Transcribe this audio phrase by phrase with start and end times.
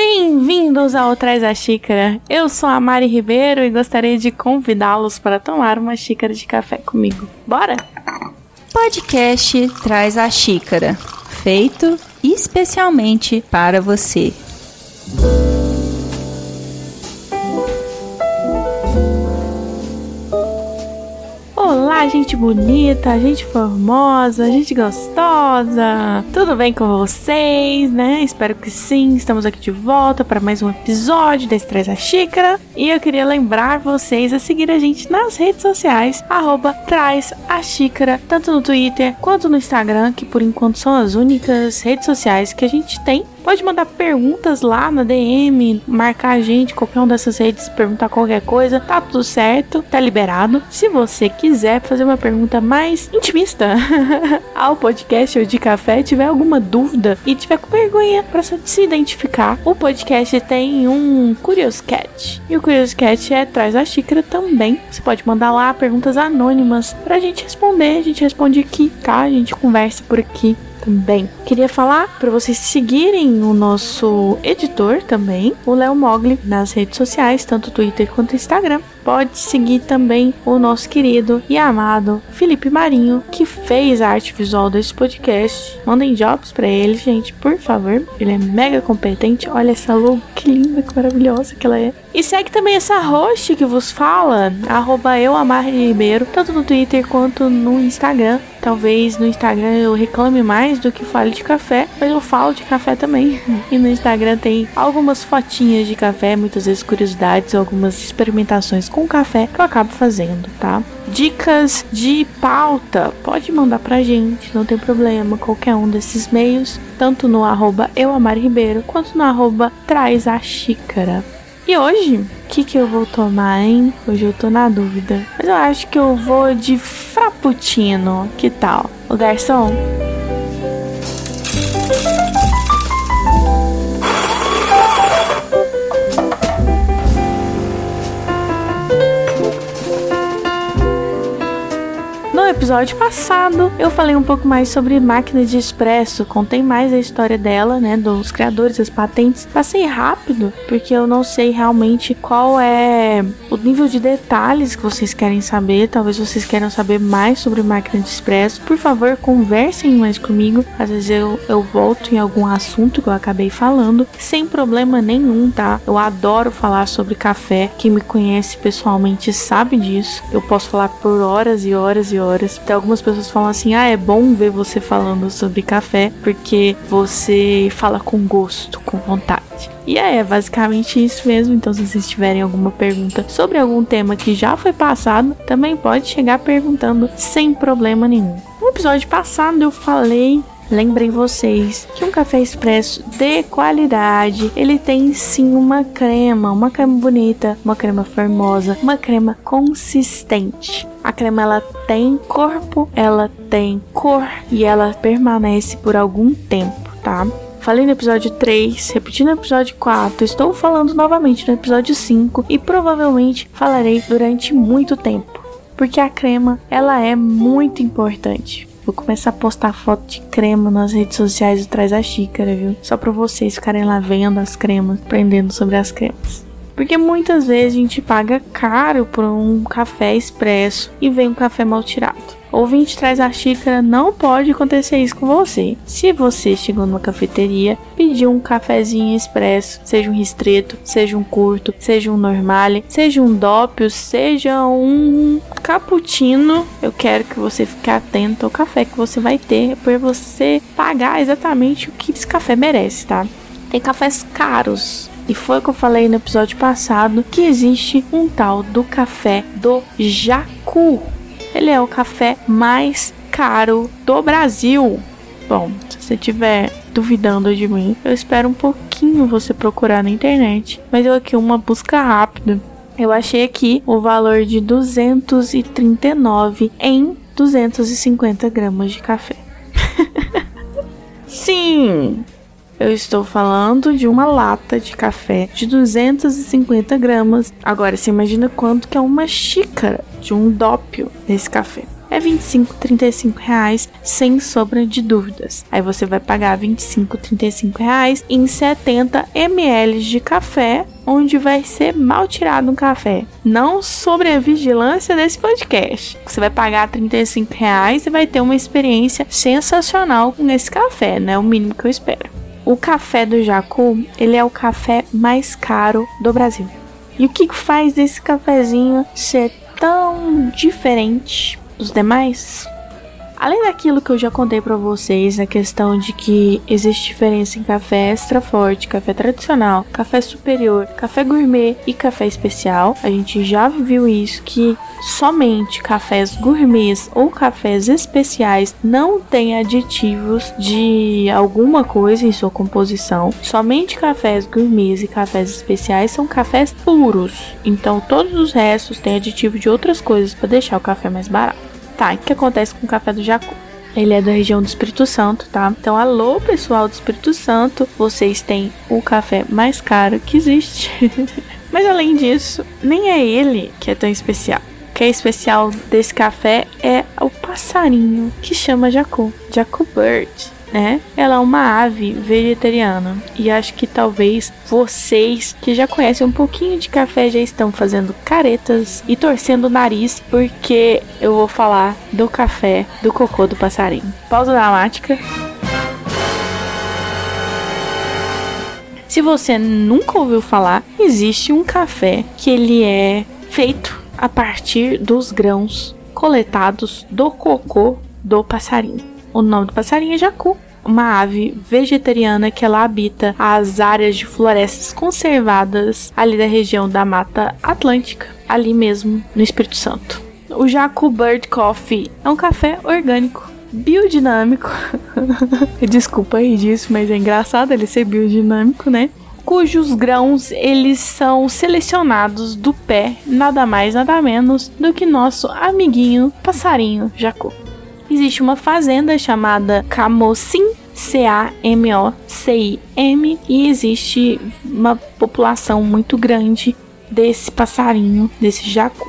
[0.00, 2.20] Bem-vindos ao Traz a Xícara.
[2.30, 6.76] Eu sou a Mari Ribeiro e gostaria de convidá-los para tomar uma xícara de café
[6.76, 7.28] comigo.
[7.44, 7.76] Bora?
[8.72, 10.94] Podcast Traz a Xícara,
[11.42, 14.32] feito especialmente para você.
[22.08, 26.24] Gente bonita, gente formosa, gente gostosa.
[26.32, 28.22] Tudo bem com vocês, né?
[28.22, 29.14] Espero que sim.
[29.14, 32.58] Estamos aqui de volta para mais um episódio Traz a Xícara.
[32.74, 37.62] E eu queria lembrar vocês a seguir a gente nas redes sociais, arroba Traz a
[37.62, 42.52] Xícara, tanto no Twitter quanto no Instagram, que por enquanto são as únicas redes sociais
[42.52, 47.06] que a gente tem Pode mandar perguntas lá na DM, marcar a gente, qualquer uma
[47.06, 48.78] dessas redes, perguntar qualquer coisa.
[48.78, 50.62] Tá tudo certo, tá liberado.
[50.68, 53.74] Se você quiser fazer uma pergunta mais intimista
[54.54, 59.58] ao podcast ou de café, tiver alguma dúvida e tiver com vergonha para se identificar,
[59.64, 62.42] o podcast tem um Curious Cat.
[62.50, 64.78] E o Curious Cat é traz a xícara também.
[64.90, 67.96] Você pode mandar lá perguntas anônimas pra gente responder.
[67.96, 69.20] A gente responde aqui, tá?
[69.20, 71.28] A gente conversa por aqui também.
[71.44, 77.44] Queria falar para vocês seguirem o nosso editor também, o Léo Mogli, nas redes sociais,
[77.44, 83.46] tanto Twitter quanto Instagram pode seguir também o nosso querido e amado Felipe Marinho, que
[83.46, 85.80] fez a arte visual desse podcast.
[85.86, 88.02] Mandem jobs para ele, gente, por favor.
[88.20, 89.48] Ele é mega competente.
[89.48, 91.94] Olha essa logo, que linda, que maravilhosa que ela é.
[92.12, 95.14] E segue também essa host que vos fala, arroba
[95.62, 98.38] Ribeiro, tanto no Twitter quanto no Instagram.
[98.68, 102.64] Talvez no Instagram eu reclame mais do que fale de café, mas eu falo de
[102.64, 103.40] café também.
[103.70, 109.48] E no Instagram tem algumas fotinhas de café, muitas vezes curiosidades, algumas experimentações com café
[109.50, 110.82] que eu acabo fazendo, tá?
[111.08, 117.26] Dicas de pauta, pode mandar pra gente, não tem problema, qualquer um desses meios, tanto
[117.26, 117.90] no arroba
[118.34, 121.24] Ribeiro quanto no arroba Traz a Xícara.
[121.68, 123.92] E hoje, o que, que eu vou tomar, hein?
[124.06, 125.22] Hoje eu tô na dúvida.
[125.36, 126.78] Mas eu acho que eu vou de
[127.38, 128.28] frappuccino.
[128.36, 128.90] Que tal?
[129.08, 129.70] O garçom?
[142.68, 147.38] Episódio passado eu falei um pouco mais sobre máquina de expresso, contei mais a história
[147.38, 149.46] dela, né, dos criadores, das patentes.
[149.46, 155.14] Passei rápido, porque eu não sei realmente qual é o nível de detalhes que vocês
[155.14, 155.88] querem saber.
[155.88, 158.60] Talvez vocês queiram saber mais sobre máquina de expresso.
[158.60, 160.62] Por favor, conversem mais comigo.
[160.78, 165.50] Às vezes eu, eu volto em algum assunto que eu acabei falando, sem problema nenhum,
[165.50, 165.80] tá?
[165.86, 167.70] Eu adoro falar sobre café.
[167.78, 170.22] Quem me conhece pessoalmente sabe disso.
[170.30, 173.86] Eu posso falar por horas e horas e horas até algumas pessoas falam assim: ah,
[173.86, 179.70] é bom ver você falando sobre café porque você fala com gosto, com vontade.
[179.86, 181.54] E é, é basicamente isso mesmo.
[181.54, 186.08] Então, se vocês tiverem alguma pergunta sobre algum tema que já foi passado, também pode
[186.08, 188.36] chegar perguntando sem problema nenhum.
[188.60, 195.14] No episódio passado eu falei Lembrem vocês que um café expresso de qualidade, ele tem
[195.14, 200.86] sim uma crema, uma crema bonita, uma crema formosa, uma crema consistente.
[201.02, 207.26] A crema ela tem corpo, ela tem cor e ela permanece por algum tempo, tá?
[207.60, 212.58] Falei no episódio 3, repeti no episódio 4, estou falando novamente no episódio 5 e
[212.58, 215.42] provavelmente falarei durante muito tempo,
[215.76, 218.67] porque a crema ela é muito importante.
[218.88, 222.74] Vou começar a postar foto de crema nas redes sociais atrás da xícara, viu?
[222.80, 226.47] Só para vocês ficarem lá vendo as cremas, aprendendo sobre as cremas.
[226.78, 231.64] Porque muitas vezes a gente paga caro por um café expresso e vem um café
[231.64, 232.38] mal tirado.
[232.52, 235.76] Ouvinte traz a xícara, não pode acontecer isso com você.
[235.84, 241.74] Se você chegou numa cafeteria, pediu um cafezinho expresso, seja um ristreto, seja um curto,
[241.80, 248.46] seja um normale, seja um doppio, seja um cappuccino, eu quero que você fique atento
[248.46, 253.04] ao café que você vai ter para você pagar exatamente o que esse café merece,
[253.04, 253.26] tá?
[253.68, 258.28] Tem cafés caros, e foi o que eu falei no episódio passado que existe um
[258.28, 261.02] tal do café do Jacu.
[261.54, 264.98] Ele é o café mais caro do Brasil.
[265.48, 270.80] Bom, se você estiver duvidando de mim, eu espero um pouquinho você procurar na internet.
[270.90, 272.60] Mas eu aqui uma busca rápida.
[272.98, 279.36] Eu achei aqui o valor de 239 em 250 gramas de café.
[281.28, 282.24] Sim,
[282.78, 287.52] eu estou falando de uma lata de café de 250 gramas.
[287.62, 291.84] Agora, você imagina quanto que é uma xícara de um dópio desse café.
[292.10, 295.66] é 25, 35 reais sem sombra de dúvidas.
[295.70, 301.94] Aí você vai pagar 25, 35 reais em 70 ml de café, onde vai ser
[301.94, 303.26] mal tirado um café.
[303.44, 306.16] Não sobre a vigilância desse podcast.
[306.24, 311.36] Você vai pagar 35 reais e vai ter uma experiência sensacional nesse café, né?
[311.36, 312.38] O mínimo que eu espero.
[312.68, 316.68] O café do Jacu, ele é o café mais caro do Brasil.
[317.18, 319.50] E o que faz esse cafezinho ser
[319.80, 322.68] tão diferente dos demais?
[323.38, 327.62] Além daquilo que eu já contei para vocês, a questão de que existe diferença em
[327.62, 333.68] café extra forte, café tradicional, café superior, café gourmet e café especial, a gente já
[333.68, 342.26] viu isso que somente cafés gourmets ou cafés especiais não têm aditivos de alguma coisa
[342.26, 343.32] em sua composição.
[343.40, 347.54] Somente cafés gourmets e cafés especiais são cafés puros.
[347.64, 351.67] Então todos os restos têm aditivo de outras coisas para deixar o café mais barato.
[351.98, 353.52] Tá, o que acontece com o café do Jacu?
[353.96, 355.74] Ele é da região do Espírito Santo, tá?
[355.76, 360.88] Então, alô, pessoal do Espírito Santo, vocês têm o café mais caro que existe.
[361.72, 364.60] Mas além disso, nem é ele que é tão especial.
[364.90, 371.00] O que é especial desse café é o passarinho que chama Jacu, Jacu Bird né?
[371.16, 376.78] Ela é uma ave vegetariana e acho que talvez vocês que já conhecem um pouquinho
[376.78, 382.28] de café já estão fazendo caretas e torcendo o nariz porque eu vou falar do
[382.28, 384.12] café do cocô do passarinho.
[384.28, 385.18] Pausa dramática.
[389.08, 395.32] Se você nunca ouviu falar, existe um café que ele é feito a partir dos
[395.32, 399.17] grãos coletados do cocô do passarinho.
[399.38, 404.26] O nome do passarinho é jacu, uma ave vegetariana que ela habita as áreas de
[404.26, 410.20] florestas conservadas ali da região da Mata Atlântica, ali mesmo no Espírito Santo.
[410.50, 414.68] O Jacu Bird Coffee é um café orgânico biodinâmico.
[415.88, 419.08] Desculpa aí disso, mas é engraçado ele ser biodinâmico, né?
[419.44, 426.32] Cujos grãos eles são selecionados do pé, nada mais nada menos do que nosso amiguinho
[426.42, 427.52] passarinho jacu
[428.10, 431.78] existe uma fazenda chamada Camocim, C-A-M-O-C-I-M,
[433.48, 436.74] e existe uma população muito grande
[437.10, 439.06] desse passarinho, desse jacu.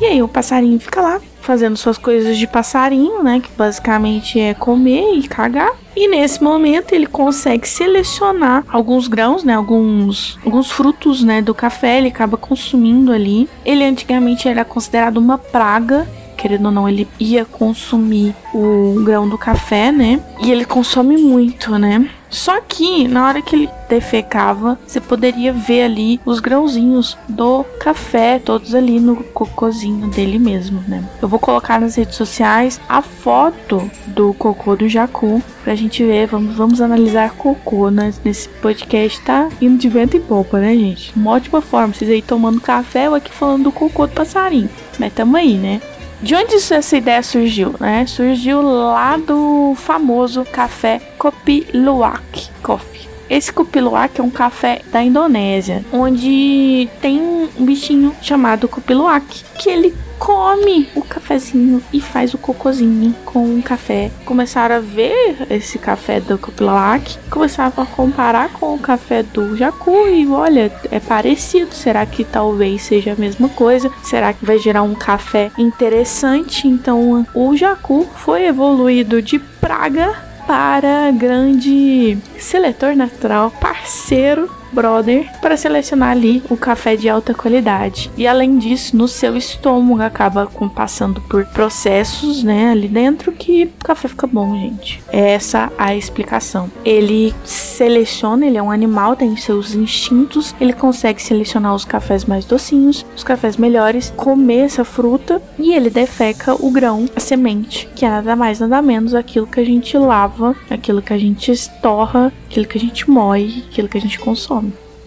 [0.00, 4.54] E aí o passarinho fica lá fazendo suas coisas de passarinho, né, que basicamente é
[4.54, 5.72] comer e cagar.
[5.96, 11.98] E nesse momento ele consegue selecionar alguns grãos, né, alguns alguns frutos, né, do café,
[11.98, 13.48] ele acaba consumindo ali.
[13.64, 16.08] Ele antigamente era considerado uma praga
[16.40, 20.20] querendo ou não, ele ia consumir o grão do café, né?
[20.42, 22.08] E ele consome muito, né?
[22.30, 28.38] Só que na hora que ele defecava, você poderia ver ali os grãozinhos do café,
[28.38, 31.04] todos ali no cocôzinho dele mesmo, né?
[31.20, 36.28] Eu vou colocar nas redes sociais a foto do cocô do Jacu pra gente ver.
[36.28, 38.14] Vamos, vamos analisar cocô né?
[38.24, 39.20] nesse podcast.
[39.22, 41.12] Tá indo de vento e popa, né, gente?
[41.16, 41.92] Uma ótima forma.
[41.92, 44.70] Vocês aí tomando café, eu aqui falando do cocô do passarinho.
[45.00, 45.80] Mas tamo aí, né?
[46.22, 48.06] De onde essa ideia surgiu, né?
[48.06, 53.09] Surgiu lá do famoso café Kopi Luwak Coffee.
[53.30, 59.44] Esse Kopi Luwak é um café da Indonésia, onde tem um bichinho chamado Kopi Luwak,
[59.56, 64.10] que ele come o cafezinho e faz o cocôzinho com o café.
[64.24, 70.08] Começaram a ver esse café do Copilac, começaram a comparar com o café do Jacu
[70.08, 71.72] e olha, é parecido.
[71.72, 73.90] Será que talvez seja a mesma coisa?
[74.02, 76.68] Será que vai gerar um café interessante?
[76.68, 86.10] Então, o Jacu foi evoluído de praga para grande seletor natural, parceiro brother para selecionar
[86.10, 88.10] ali o café de alta qualidade.
[88.16, 93.64] E além disso, no seu estômago acaba com, passando por processos, né, ali dentro que
[93.64, 95.02] o café fica bom, gente.
[95.12, 96.70] É essa a explicação.
[96.84, 102.44] Ele seleciona, ele é um animal, tem seus instintos, ele consegue selecionar os cafés mais
[102.44, 108.04] docinhos, os cafés melhores, comer essa fruta e ele defeca o grão, a semente, que
[108.04, 112.32] é nada mais nada menos aquilo que a gente lava, aquilo que a gente estorra,
[112.46, 114.59] aquilo que a gente moe, aquilo que a gente consome.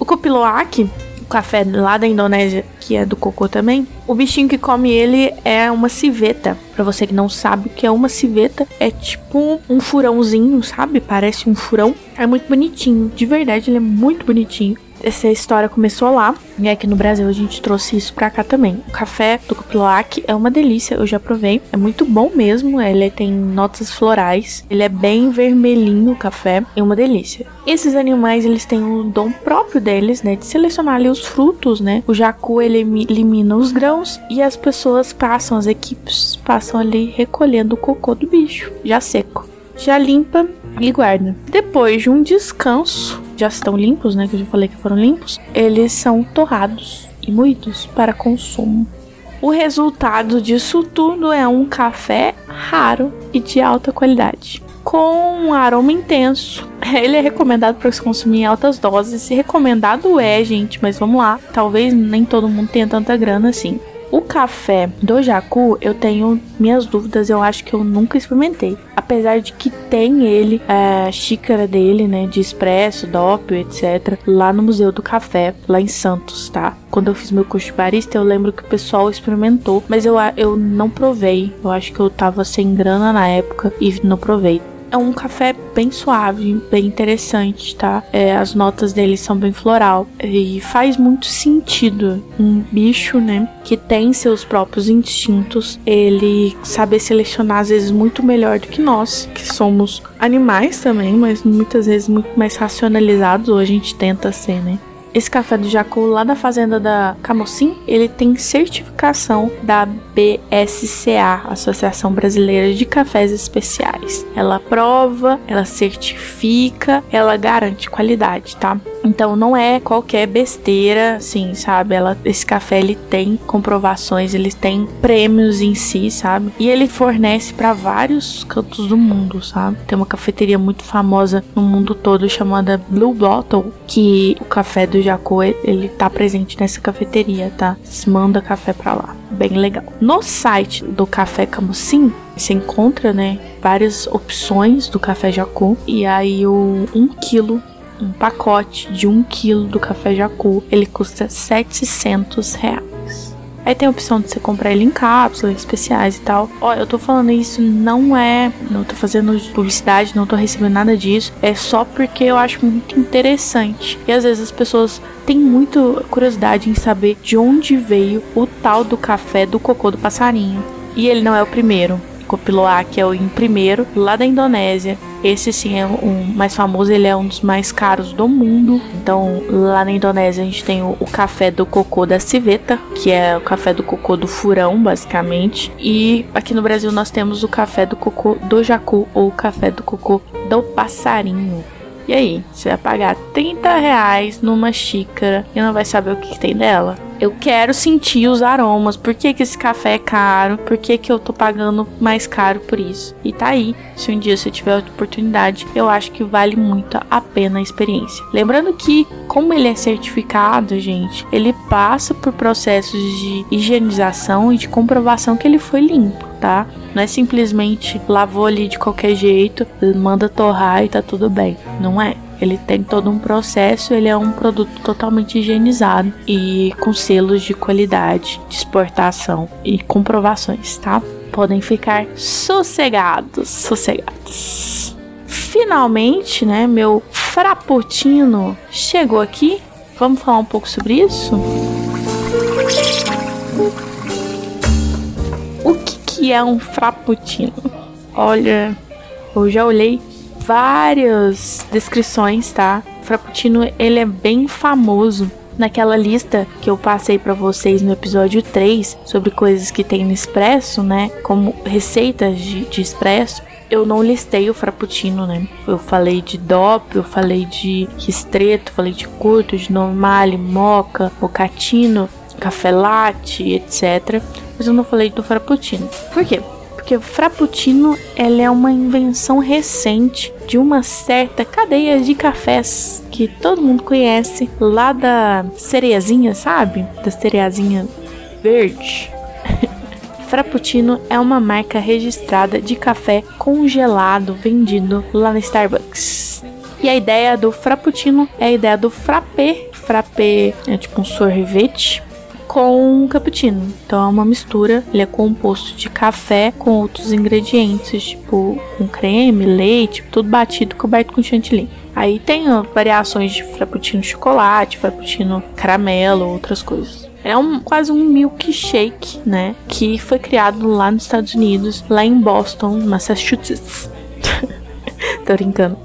[0.04, 0.84] O Kupiloak,
[1.22, 5.34] o café lá da Indonésia, que é do cocô também, o bichinho que come ele
[5.46, 6.58] é uma civeta.
[6.76, 11.00] Para você que não sabe o que é uma civeta, é tipo um furãozinho, sabe?
[11.00, 11.96] Parece um furão.
[12.18, 16.88] É muito bonitinho, de verdade ele é muito bonitinho essa história começou lá e aqui
[16.88, 18.82] no Brasil a gente trouxe isso pra cá também.
[18.88, 21.62] O café do Cupilac é uma delícia, eu já provei.
[21.72, 26.82] É muito bom mesmo, ele tem notas florais, ele é bem vermelhinho o café, é
[26.82, 27.46] uma delícia.
[27.68, 32.04] Esses animais, eles têm o dom próprio deles, né, de selecionar ali os frutos, né?
[32.08, 37.76] O jacu, ele elimina os grãos e as pessoas passam, as equipes passam ali recolhendo
[37.76, 39.48] o cocô do bicho, já seco.
[39.76, 40.48] Já limpa
[40.80, 41.36] e guarda.
[41.50, 44.28] Depois de um descanso, já estão limpos, né?
[44.28, 45.40] Que eu já falei que foram limpos.
[45.54, 48.88] Eles são torrados e moídos para consumo.
[49.42, 54.64] O resultado disso tudo é um café raro e de alta qualidade.
[54.84, 56.68] Com um aroma intenso.
[56.96, 59.30] Ele é recomendado para se consumir em altas doses.
[59.30, 61.40] E recomendado é, gente, mas vamos lá.
[61.52, 63.80] Talvez nem todo mundo tenha tanta grana assim.
[64.14, 68.78] O café do Jacu, eu tenho minhas dúvidas, eu acho que eu nunca experimentei.
[68.96, 74.62] Apesar de que tem ele, a xícara dele, né, de expresso, dópio, etc, lá no
[74.62, 76.78] Museu do Café, lá em Santos, tá?
[76.92, 80.14] Quando eu fiz meu curso de barista, eu lembro que o pessoal experimentou, mas eu,
[80.38, 81.52] eu não provei.
[81.64, 84.62] Eu acho que eu tava sem grana na época e não provei.
[84.94, 88.04] É um café bem suave, bem interessante, tá?
[88.14, 93.76] É, as notas dele são bem floral e faz muito sentido um bicho, né, que
[93.76, 99.52] tem seus próprios instintos, ele saber selecionar às vezes muito melhor do que nós, que
[99.52, 104.78] somos animais também, mas muitas vezes muito mais racionalizados, ou a gente tenta ser, né?
[105.14, 112.12] Esse café do Jacu lá da fazenda da Camocim, ele tem certificação da BSCA, Associação
[112.12, 114.26] Brasileira de Cafés Especiais.
[114.36, 118.80] Ela prova, ela certifica, ela garante qualidade, tá?
[119.04, 121.96] Então não é qualquer besteira, assim, sabe?
[121.96, 126.52] Ela, esse café ele tem comprovações, ele tem prêmios em si, sabe?
[126.60, 129.78] E ele fornece para vários cantos do mundo, sabe?
[129.88, 135.02] Tem uma cafeteria muito famosa no mundo todo chamada Blue Bottle, que o café do
[135.02, 137.76] Jacó ele tá presente nessa cafeteria, tá?
[137.84, 139.84] Se manda café para lá, bem legal.
[140.00, 146.46] No site do Café Camusim você encontra, né, várias opções do café Jacó e aí
[146.48, 147.62] o 1 um quilo
[148.04, 153.34] um pacote de 1 um quilo do café Jacu, ele custa 700 reais.
[153.66, 156.50] Aí tem a opção de você comprar ele em cápsulas especiais e tal.
[156.60, 160.98] Ó, eu tô falando isso não é, não tô fazendo publicidade, não tô recebendo nada
[160.98, 161.32] disso.
[161.42, 163.98] É só porque eu acho muito interessante.
[164.06, 168.84] E às vezes as pessoas têm muito curiosidade em saber de onde veio o tal
[168.84, 170.64] do café do cocô do passarinho.
[170.96, 172.00] E ele não é o primeiro.
[172.34, 174.98] Copiloa, que é o em primeiro, lá da Indonésia.
[175.24, 178.82] Esse sim é um mais famoso, ele é um dos mais caros do mundo.
[178.96, 183.12] Então, lá na Indonésia a gente tem o, o, café do cocô da civeta, que
[183.12, 185.72] é o café do cocô do furão, basicamente.
[185.78, 189.70] E aqui no Brasil nós temos o café do cocô do jacu ou o café
[189.70, 191.64] do cocô do passarinho.
[192.08, 196.30] E aí, você vai pagar 30 reais numa xícara e não vai saber o que,
[196.32, 196.98] que tem dela?
[197.24, 198.98] Eu quero sentir os aromas.
[198.98, 200.58] Por que, que esse café é caro?
[200.58, 203.16] Por que, que eu tô pagando mais caro por isso?
[203.24, 203.74] E tá aí.
[203.96, 208.22] Se um dia você tiver oportunidade, eu acho que vale muito a pena a experiência.
[208.34, 214.68] Lembrando que, como ele é certificado, gente, ele passa por processos de higienização e de
[214.68, 216.68] comprovação que ele foi limpo, tá?
[216.94, 219.66] Não é simplesmente lavou ali de qualquer jeito,
[219.96, 221.56] manda torrar e tá tudo bem.
[221.80, 222.18] Não é.
[222.42, 227.54] Ele tem todo um processo, ele é um produto totalmente higienizado e com selos de
[227.54, 231.02] qualidade, de exportação e comprovações, tá?
[231.32, 234.96] Podem ficar sossegados, sossegados.
[235.26, 239.62] Finalmente, né, meu frappuccino chegou aqui.
[239.98, 241.36] Vamos falar um pouco sobre isso?
[245.64, 247.54] O que, que é um frappuccino?
[248.16, 248.76] Olha,
[249.36, 250.00] eu já olhei
[250.46, 252.84] várias descrições, tá?
[253.04, 258.98] Frappuccino, ele é bem famoso naquela lista que eu passei para vocês no episódio 3
[259.06, 261.10] sobre coisas que tem no expresso, né?
[261.24, 263.42] Como receitas de, de expresso.
[263.70, 265.48] Eu não listei o frappuccino, né?
[265.68, 272.10] Eu falei de DOP, eu falei de ristreto, falei de curto, de normale, moca, mocatino,
[272.40, 274.22] café latte, etc.
[274.58, 275.90] Mas eu não falei do frappuccino.
[276.14, 276.42] Por quê?
[276.84, 283.62] Porque o Frappuccino é uma invenção recente de uma certa cadeia de cafés que todo
[283.62, 286.86] mundo conhece lá da cereazinha, sabe?
[287.02, 287.88] Da cereazinha
[288.44, 289.10] verde.
[290.28, 296.44] Frappuccino é uma marca registrada de café congelado vendido lá na Starbucks.
[296.82, 299.70] E a ideia do Frappuccino é a ideia do frappé.
[299.72, 302.04] Frappé é tipo um sorvete
[302.54, 303.74] com cappuccino.
[303.84, 309.44] Então é uma mistura, ele é composto de café com outros ingredientes, tipo com creme,
[309.44, 311.68] leite, tudo batido coberto com chantilly.
[311.96, 317.10] Aí tem variações de frappuccino chocolate, frappuccino caramelo, outras coisas.
[317.24, 319.56] É um, quase um milkshake, né?
[319.68, 323.90] Que foi criado lá nos Estados Unidos, lá em Boston, Massachusetts.
[325.26, 325.78] Tô brincando.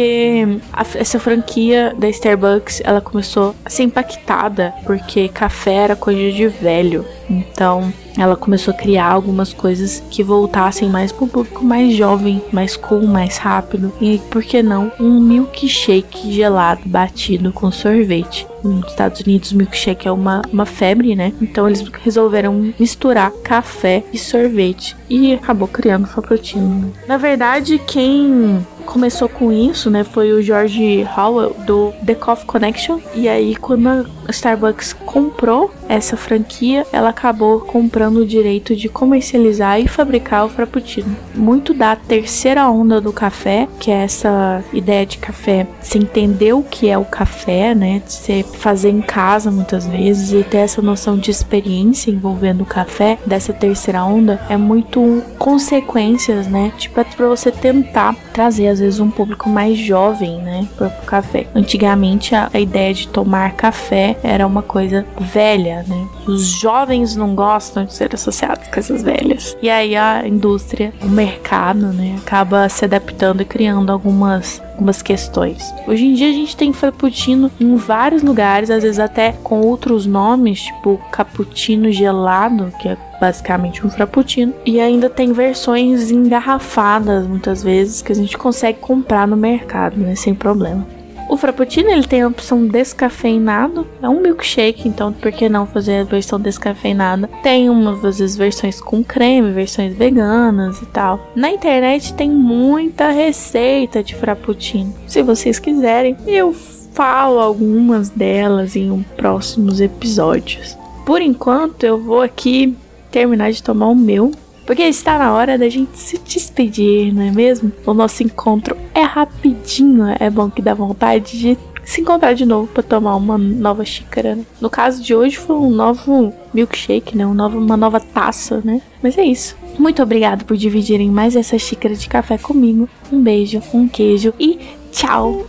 [0.00, 6.32] Porque a, essa franquia da Starbucks ela começou a ser impactada porque café era coisa
[6.32, 7.04] de velho.
[7.30, 12.42] Então ela começou a criar algumas coisas que voltassem mais para o público mais jovem,
[12.52, 13.92] mais cool, mais rápido.
[14.00, 18.46] E por que não um milkshake gelado batido com sorvete?
[18.62, 21.32] Nos Estados Unidos, milkshake é uma, uma febre, né?
[21.40, 26.92] Então eles resolveram misturar café e sorvete e acabou criando o frappuccino.
[27.06, 32.98] Na verdade, quem começou com isso, né, foi o George Howell do The Coffee Connection.
[33.14, 39.80] E aí, quando a Starbucks comprou essa franquia, ela acabou comprando o direito de comercializar
[39.80, 41.16] e fabricar o frappuccino.
[41.34, 46.62] Muito da terceira onda do café, que é essa ideia de café, se entender o
[46.62, 50.80] que é o café, né, de você fazer em casa muitas vezes e ter essa
[50.80, 57.04] noção de experiência envolvendo o café dessa terceira onda, é muito consequências, né, tipo é
[57.04, 61.48] para você tentar trazer às vezes um público mais jovem, né, o café.
[61.52, 66.08] Antigamente a, a ideia de tomar café era uma coisa velha, né?
[66.26, 69.56] Os jovens não gostam de ser associados com essas velhas.
[69.62, 75.62] E aí a indústria, o mercado, né, acaba se adaptando e criando algumas algumas questões.
[75.86, 80.06] Hoje em dia a gente tem frappuccino em vários lugares, às vezes até com outros
[80.06, 87.62] nomes, tipo cappuccino gelado, que é basicamente um frappuccino, e ainda tem versões engarrafadas muitas
[87.62, 90.86] vezes que a gente consegue comprar no mercado, né, sem problema.
[91.30, 96.00] O Frappuccino ele tem a opção descafeinado, é um milkshake, então por que não fazer
[96.00, 97.28] a versão descafeinada?
[97.40, 101.30] Tem umas vezes versões com creme, versões veganas e tal.
[101.36, 104.92] Na internet tem muita receita de Frappuccino.
[105.06, 110.76] Se vocês quiserem, eu falo algumas delas em próximos episódios.
[111.06, 112.76] Por enquanto, eu vou aqui
[113.08, 114.32] terminar de tomar o meu
[114.70, 117.72] porque está na hora da gente se despedir, não é mesmo?
[117.84, 122.68] O nosso encontro é rapidinho, é bom que dá vontade de se encontrar de novo
[122.68, 124.36] para tomar uma nova xícara.
[124.36, 124.44] Né?
[124.60, 127.26] No caso de hoje foi um novo milkshake, né?
[127.26, 128.80] Um novo, uma nova taça, né?
[129.02, 129.56] Mas é isso.
[129.76, 132.88] Muito obrigado por dividirem mais essa xícara de café comigo.
[133.12, 134.56] Um beijo, um queijo e
[134.92, 135.44] tchau!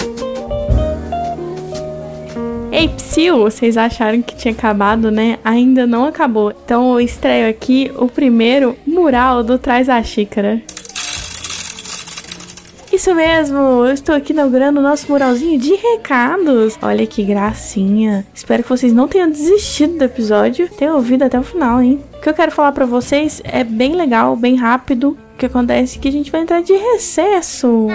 [2.88, 5.38] Psyu, vocês acharam que tinha acabado, né?
[5.44, 6.54] Ainda não acabou.
[6.66, 10.62] Então eu estreio aqui o primeiro mural do Traz a Xícara.
[12.92, 16.78] Isso mesmo, eu estou aqui inaugurando o nosso muralzinho de recados.
[16.82, 18.26] Olha que gracinha.
[18.34, 22.04] Espero que vocês não tenham desistido do episódio, tenham ouvido até o final, hein?
[22.18, 25.18] O que eu quero falar para vocês é bem legal, bem rápido.
[25.34, 27.88] O que acontece é que a gente vai entrar de recesso.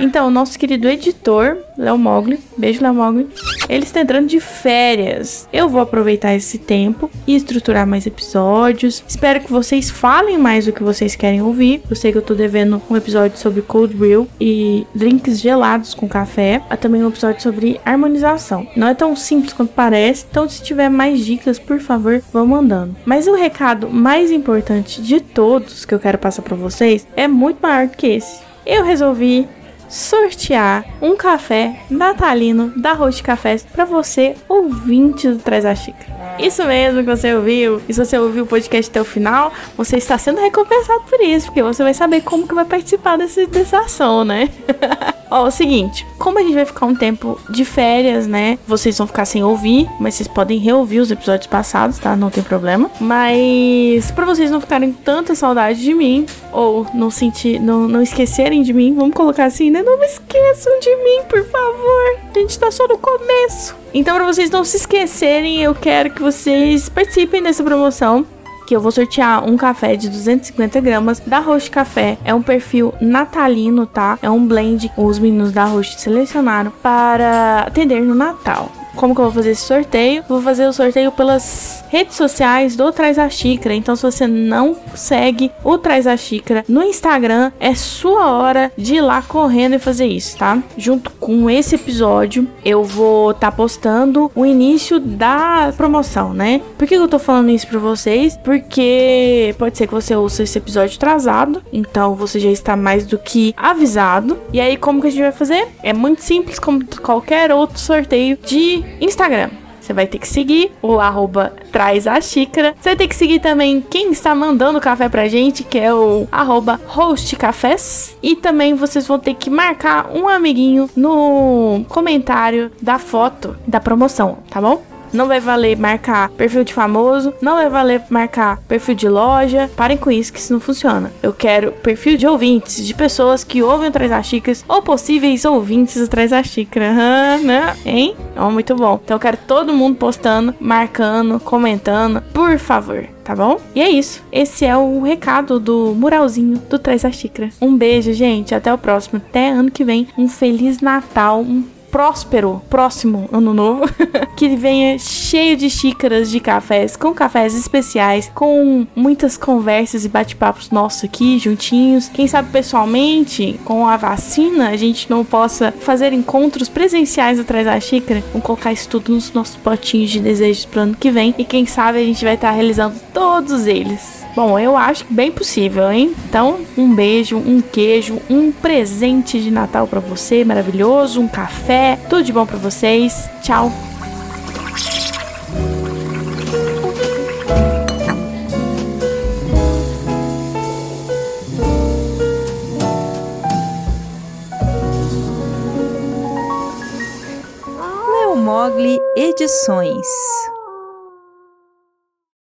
[0.00, 3.28] Então, o nosso querido editor, Léo Mogli, beijo Léo Mogli,
[3.68, 5.48] ele está entrando de férias.
[5.52, 9.04] Eu vou aproveitar esse tempo e estruturar mais episódios.
[9.06, 11.82] Espero que vocês falem mais o que vocês querem ouvir.
[11.88, 16.08] Eu sei que eu tô devendo um episódio sobre cold brew e drinks gelados com
[16.08, 16.60] café.
[16.68, 18.66] Há também um episódio sobre harmonização.
[18.76, 22.96] Não é tão simples quanto parece, então se tiver mais dicas, por favor, vão mandando.
[23.04, 27.60] Mas o recado mais importante de todos que eu quero passar para vocês é muito
[27.62, 28.42] maior que esse.
[28.66, 29.46] Eu resolvi
[29.94, 36.34] sortear um café natalino da Roast Cafés para você, ouvinte do Traz a Xícara.
[36.36, 37.80] Isso mesmo que você ouviu.
[37.88, 41.46] E se você ouviu o podcast até o final, você está sendo recompensado por isso,
[41.46, 44.50] porque você vai saber como que vai participar desse, dessa ação, né?
[45.34, 48.56] Ó, o seguinte, como a gente vai ficar um tempo de férias, né?
[48.68, 52.14] Vocês vão ficar sem ouvir, mas vocês podem reouvir os episódios passados, tá?
[52.14, 52.88] Não tem problema.
[53.00, 58.62] Mas para vocês não ficarem tanta saudade de mim ou não sentir, não, não esquecerem
[58.62, 59.82] de mim, vamos colocar assim, né?
[59.82, 62.16] Não me esqueçam de mim, por favor.
[62.32, 63.74] A gente tá só no começo.
[63.92, 68.24] Então, para vocês não se esquecerem, eu quero que vocês participem dessa promoção
[68.66, 72.18] que eu vou sortear um café de 250 gramas da Roche Café.
[72.24, 74.18] É um perfil natalino, tá?
[74.22, 78.70] É um blend os meninos da Roche selecionaram para atender no Natal.
[78.96, 80.24] Como que eu vou fazer esse sorteio?
[80.28, 83.74] Vou fazer o sorteio pelas redes sociais do Traz a Xícara.
[83.74, 88.96] Então, se você não segue o Traz a Xícara no Instagram, é sua hora de
[88.96, 90.62] ir lá correndo e fazer isso, tá?
[90.76, 96.60] Junto com esse episódio, eu vou estar tá postando o início da promoção, né?
[96.78, 98.36] Por que eu tô falando isso pra vocês?
[98.36, 103.18] Porque pode ser que você ouça esse episódio atrasado, então você já está mais do
[103.18, 104.38] que avisado.
[104.52, 105.68] E aí, como que a gente vai fazer?
[105.82, 109.50] É muito simples, como qualquer outro sorteio de Instagram.
[109.84, 112.74] Você vai ter que seguir o arroba traz a xícara.
[112.80, 116.26] Você vai ter que seguir também quem está mandando café pra gente, que é o
[116.32, 118.16] arroba hostcafés.
[118.22, 124.38] E também vocês vão ter que marcar um amiguinho no comentário da foto da promoção,
[124.48, 124.82] tá bom?
[125.14, 129.70] Não vai valer marcar perfil de famoso, não vai valer marcar perfil de loja.
[129.76, 131.12] Parem com isso que isso não funciona.
[131.22, 136.02] Eu quero perfil de ouvintes, de pessoas que ouvem atrás das xícaras ou possíveis ouvintes
[136.02, 136.92] atrás da xícara.
[137.38, 137.76] Né?
[137.86, 138.16] Hein?
[138.36, 139.00] Oh, muito bom.
[139.02, 143.58] Então eu quero todo mundo postando, marcando, comentando, por favor tá bom?
[143.74, 144.22] E é isso.
[144.30, 147.48] Esse é o recado do muralzinho do Traz a Xícara.
[147.60, 148.54] Um beijo, gente.
[148.54, 149.16] Até o próximo.
[149.16, 150.06] Até ano que vem.
[150.16, 151.40] Um Feliz Natal.
[151.40, 153.84] Um próspero próximo ano novo
[154.36, 160.70] que venha cheio de xícaras de cafés, com cafés especiais, com muitas conversas e bate-papos
[160.70, 162.08] nossos aqui juntinhos.
[162.08, 167.78] Quem sabe pessoalmente, com a vacina, a gente não possa fazer encontros presenciais atrás da
[167.78, 168.24] xícara.
[168.32, 171.64] Vamos colocar isso tudo nos nossos potinhos de desejos pro ano que vem e quem
[171.64, 174.23] sabe a gente vai estar realizando todos eles.
[174.34, 176.12] Bom, eu acho bem possível, hein?
[176.28, 182.24] Então, um beijo, um queijo, um presente de Natal para você, maravilhoso, um café, tudo
[182.24, 183.30] de bom para vocês.
[183.42, 183.70] Tchau.
[198.36, 200.06] Mogli Edições.